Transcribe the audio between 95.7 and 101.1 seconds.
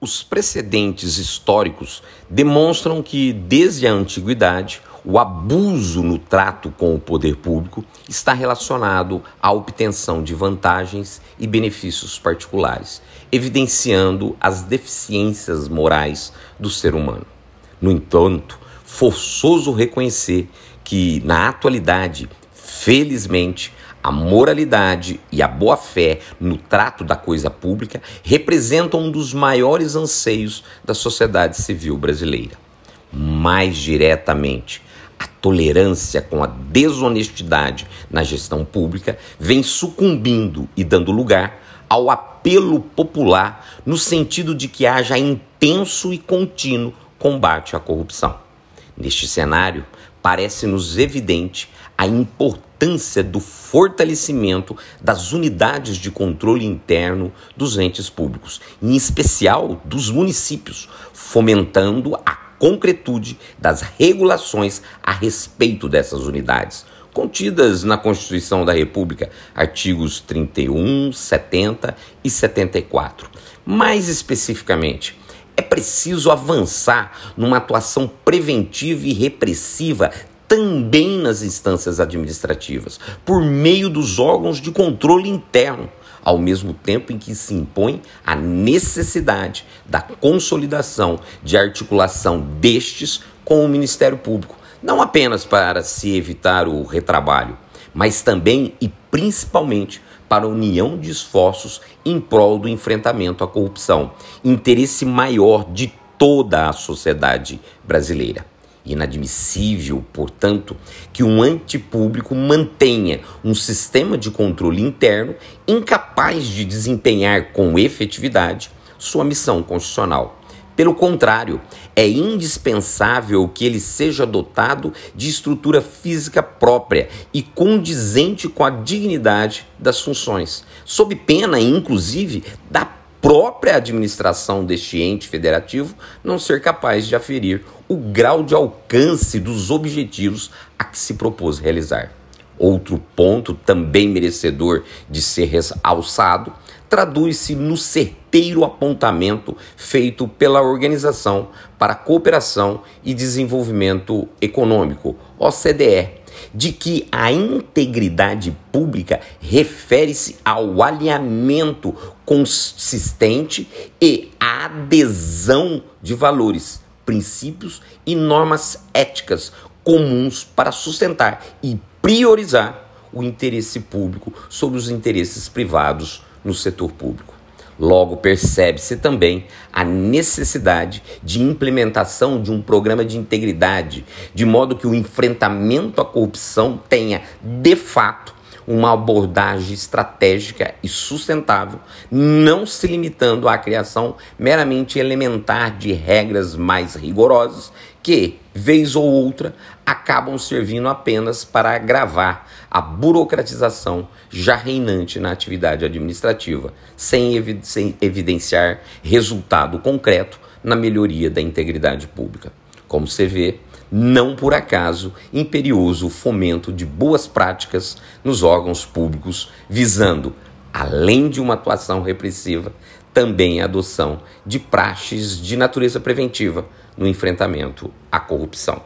se evitar o retrabalho, mas também e principalmente para a união de